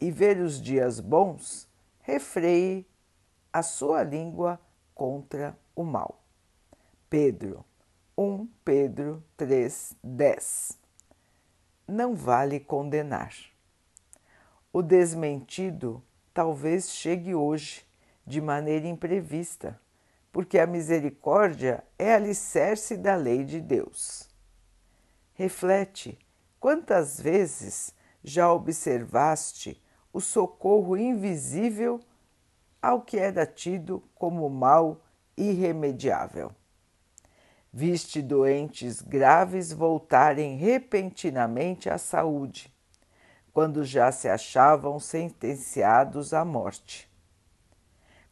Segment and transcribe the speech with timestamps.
[0.00, 1.68] e ver os dias bons,
[2.00, 2.86] refreie
[3.52, 4.60] a sua língua
[4.94, 6.22] contra o mal.
[7.10, 7.64] Pedro
[8.16, 10.78] 1 Pedro 3, 10
[11.86, 13.34] Não vale condenar.
[14.72, 16.02] O desmentido
[16.34, 17.86] talvez chegue hoje
[18.26, 19.80] de maneira imprevista,
[20.30, 24.28] porque a misericórdia é alicerce da lei de Deus.
[25.34, 26.18] Reflete
[26.60, 32.00] quantas vezes já observaste o socorro invisível
[32.80, 35.00] ao que era tido como mal
[35.36, 36.52] irremediável.
[37.72, 42.72] Viste doentes graves voltarem repentinamente à saúde,
[43.52, 47.10] quando já se achavam sentenciados à morte.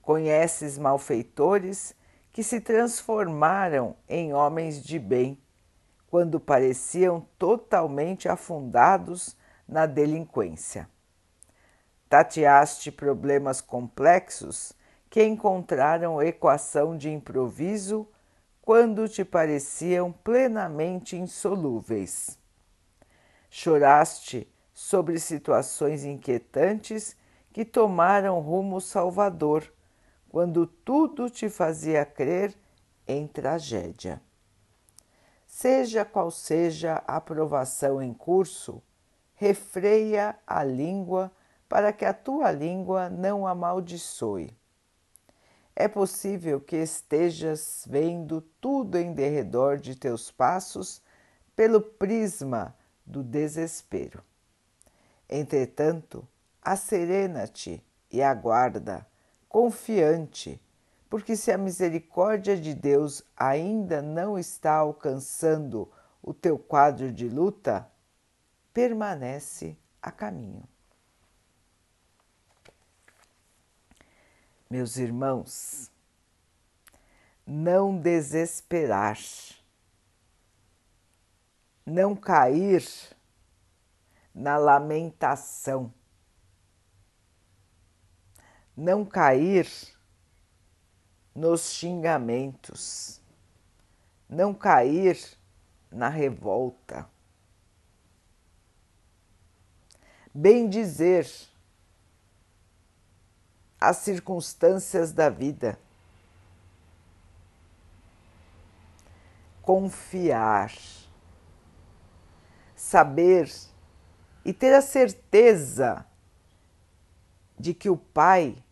[0.00, 1.94] Conheces malfeitores
[2.32, 5.38] que se transformaram em homens de bem,
[6.08, 9.36] quando pareciam totalmente afundados
[9.68, 10.88] na delinquência
[12.08, 14.72] Tateaste problemas complexos
[15.10, 18.08] que encontraram equação de improviso
[18.62, 22.38] quando te pareciam plenamente insolúveis.
[23.50, 27.16] Choraste sobre situações inquietantes
[27.52, 29.72] que tomaram rumo salvador,
[30.28, 32.54] quando tudo te fazia crer
[33.06, 34.20] em tragédia.
[35.46, 38.82] Seja qual seja a provação em curso,
[39.34, 41.32] refreia a língua
[41.68, 44.56] para que a tua língua não amaldiçoe.
[45.74, 51.02] É possível que estejas vendo tudo em derredor de teus passos
[51.54, 52.74] pelo prisma
[53.04, 54.22] do desespero.
[55.28, 56.26] Entretanto,
[56.62, 59.06] acerena-te e aguarda,
[59.48, 60.60] confiante,
[61.10, 65.90] porque se a misericórdia de Deus ainda não está alcançando
[66.22, 67.86] o teu quadro de luta,
[68.72, 70.64] permanece a caminho.
[74.68, 75.90] Meus irmãos,
[77.46, 79.18] não desesperar,
[81.84, 82.84] não cair
[84.34, 85.92] na lamentação,
[88.76, 89.68] não cair
[91.34, 93.20] nos xingamentos,
[94.28, 95.38] não cair
[95.90, 97.08] na revolta.
[100.34, 101.26] Bem dizer
[103.80, 105.78] as circunstâncias da vida.
[109.62, 110.72] Confiar,
[112.74, 113.52] saber
[114.44, 116.06] e ter a certeza
[117.58, 118.62] de que o Pai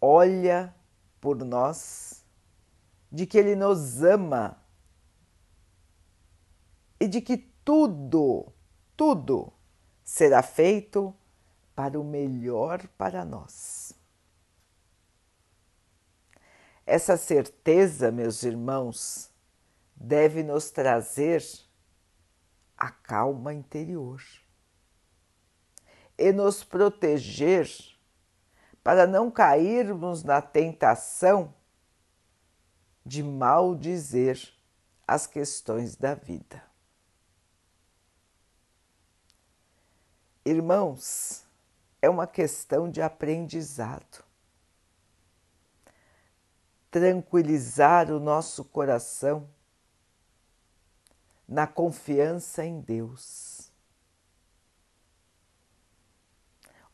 [0.00, 0.74] olha
[1.20, 2.24] por nós,
[3.10, 4.60] de que Ele nos ama
[6.98, 8.52] e de que tudo,
[8.96, 9.52] tudo
[10.02, 11.14] será feito
[11.76, 13.92] para o melhor para nós.
[16.86, 19.30] Essa certeza, meus irmãos,
[19.94, 21.44] deve nos trazer
[22.76, 24.22] a calma interior
[26.18, 27.68] e nos proteger
[28.82, 31.52] para não cairmos na tentação
[33.04, 34.52] de maldizer
[35.06, 36.64] as questões da vida.
[40.44, 41.45] Irmãos,
[42.00, 44.24] é uma questão de aprendizado.
[46.90, 49.48] Tranquilizar o nosso coração
[51.46, 53.70] na confiança em Deus.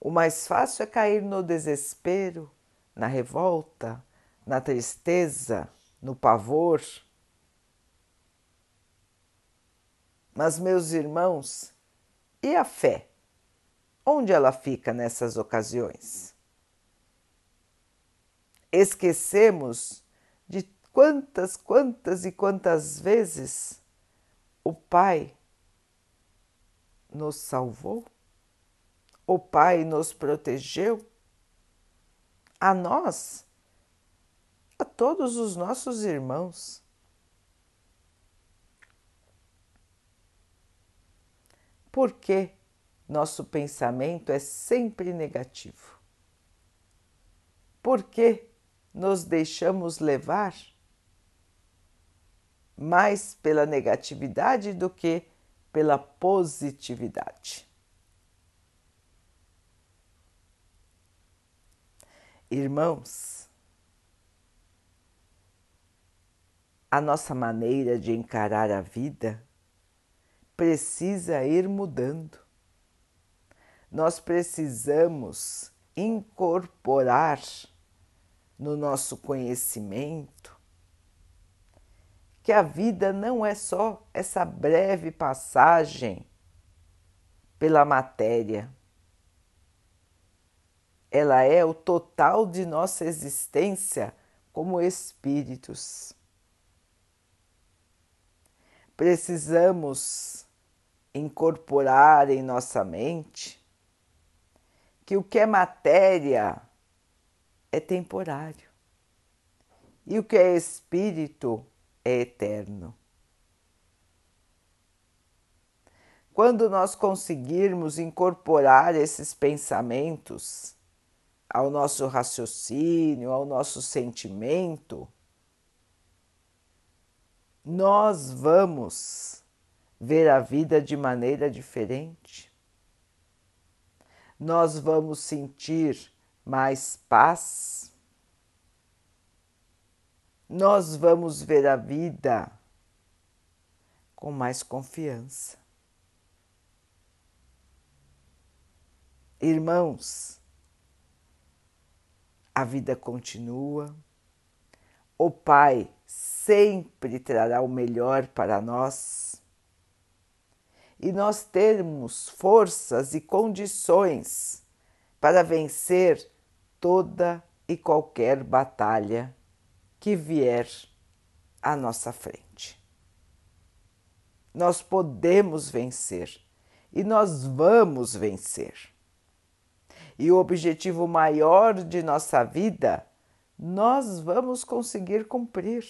[0.01, 2.51] O mais fácil é cair no desespero,
[2.95, 4.05] na revolta,
[4.45, 5.69] na tristeza,
[6.01, 6.83] no pavor.
[10.35, 11.73] Mas, meus irmãos,
[12.43, 13.12] e a fé?
[14.05, 16.35] Onde ela fica nessas ocasiões?
[18.71, 20.03] Esquecemos
[20.49, 20.63] de
[20.93, 23.81] quantas, quantas e quantas vezes
[24.65, 25.37] o Pai
[27.13, 28.05] nos salvou?
[29.27, 31.07] O Pai nos protegeu?
[32.59, 33.45] A nós,
[34.79, 36.83] a todos os nossos irmãos.
[41.91, 42.53] Por quê?
[43.13, 46.01] Nosso pensamento é sempre negativo.
[47.83, 48.49] Por que
[48.93, 50.55] nos deixamos levar
[52.77, 55.27] mais pela negatividade do que
[55.73, 57.69] pela positividade.
[62.51, 63.49] Irmãos,
[66.91, 69.43] a nossa maneira de encarar a vida
[70.55, 72.42] precisa ir mudando.
[73.93, 77.41] Nós precisamos incorporar
[78.59, 80.59] no nosso conhecimento
[82.43, 86.27] que a vida não é só essa breve passagem
[87.59, 88.69] pela matéria
[91.13, 94.15] ela é o total de nossa existência
[94.51, 96.15] como espíritos.
[98.97, 100.47] Precisamos
[101.15, 103.62] incorporar em nossa mente
[105.05, 106.61] que o que é matéria
[107.71, 108.71] é temporário
[110.07, 111.65] e o que é espírito
[112.05, 112.95] é eterno.
[116.35, 120.75] Quando nós conseguirmos incorporar esses pensamentos
[121.49, 125.07] ao nosso raciocínio, ao nosso sentimento,
[127.65, 129.43] nós vamos
[130.01, 132.52] ver a vida de maneira diferente.
[134.43, 136.13] Nós vamos sentir
[136.45, 137.93] mais paz.
[140.49, 142.51] Nós vamos ver a vida
[144.17, 145.57] com mais confiança.
[149.41, 150.41] Irmãos,
[152.53, 153.95] a vida continua.
[155.17, 159.32] O Pai sempre trará o melhor para nós.
[161.03, 164.63] E nós termos forças e condições
[165.21, 166.31] para vencer
[166.81, 169.35] toda e qualquer batalha
[169.99, 170.69] que vier
[171.61, 172.81] à nossa frente.
[174.55, 176.41] Nós podemos vencer
[176.93, 178.93] e nós vamos vencer
[180.19, 183.05] e o objetivo maior de nossa vida,
[183.59, 185.85] nós vamos conseguir cumprir.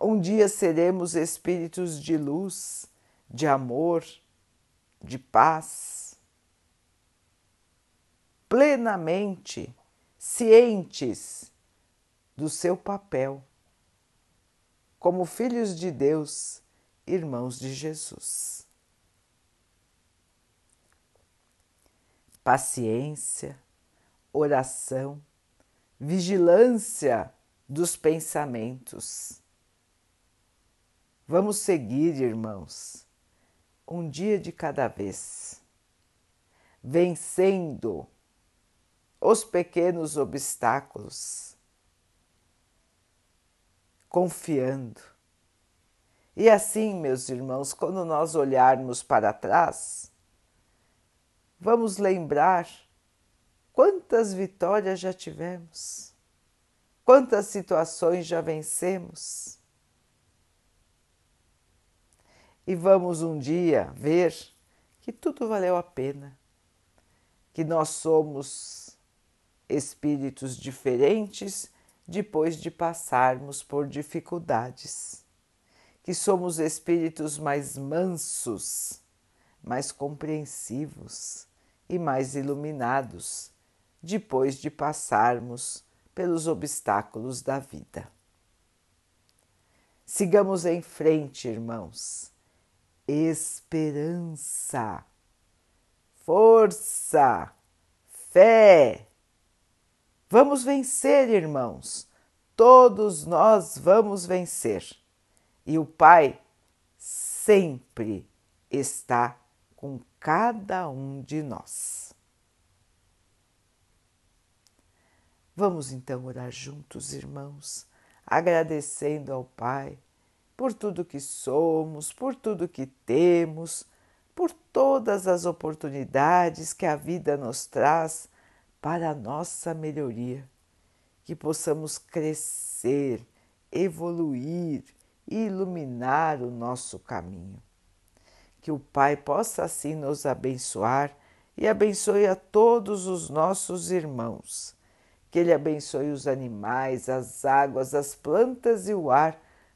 [0.00, 2.86] Um dia seremos espíritos de luz,
[3.28, 4.04] de amor,
[5.02, 6.16] de paz,
[8.48, 9.74] plenamente
[10.18, 11.52] cientes
[12.36, 13.44] do seu papel
[14.98, 16.62] como filhos de Deus,
[17.06, 18.60] irmãos de Jesus.
[22.42, 23.58] paciência,
[24.32, 25.22] oração,
[25.98, 27.32] vigilância
[27.68, 29.39] dos pensamentos.
[31.30, 33.06] Vamos seguir, irmãos,
[33.86, 35.62] um dia de cada vez,
[36.82, 38.04] vencendo
[39.20, 41.56] os pequenos obstáculos,
[44.08, 45.00] confiando.
[46.34, 50.10] E assim, meus irmãos, quando nós olharmos para trás,
[51.60, 52.68] vamos lembrar
[53.72, 56.12] quantas vitórias já tivemos,
[57.04, 59.59] quantas situações já vencemos.
[62.70, 64.32] E vamos um dia ver
[65.00, 66.38] que tudo valeu a pena,
[67.52, 68.96] que nós somos
[69.68, 71.68] espíritos diferentes
[72.06, 75.24] depois de passarmos por dificuldades,
[76.04, 79.00] que somos espíritos mais mansos,
[79.60, 81.48] mais compreensivos
[81.88, 83.50] e mais iluminados
[84.00, 85.82] depois de passarmos
[86.14, 88.08] pelos obstáculos da vida.
[90.06, 92.30] Sigamos em frente, irmãos.
[93.12, 95.04] Esperança,
[96.24, 97.52] força,
[98.30, 99.08] fé.
[100.28, 102.08] Vamos vencer, irmãos.
[102.54, 104.96] Todos nós vamos vencer.
[105.66, 106.40] E o Pai
[106.96, 108.24] sempre
[108.70, 109.36] está
[109.74, 112.14] com cada um de nós.
[115.56, 117.88] Vamos então orar juntos, irmãos,
[118.24, 119.98] agradecendo ao Pai
[120.60, 123.86] por tudo que somos, por tudo que temos,
[124.34, 128.28] por todas as oportunidades que a vida nos traz
[128.78, 130.46] para a nossa melhoria,
[131.24, 133.26] que possamos crescer,
[133.72, 134.84] evoluir
[135.26, 137.58] e iluminar o nosso caminho
[138.60, 141.16] que o Pai possa assim nos abençoar
[141.56, 144.76] e abençoe a todos os nossos irmãos.
[145.30, 149.40] Que Ele abençoe os animais, as águas, as plantas e o ar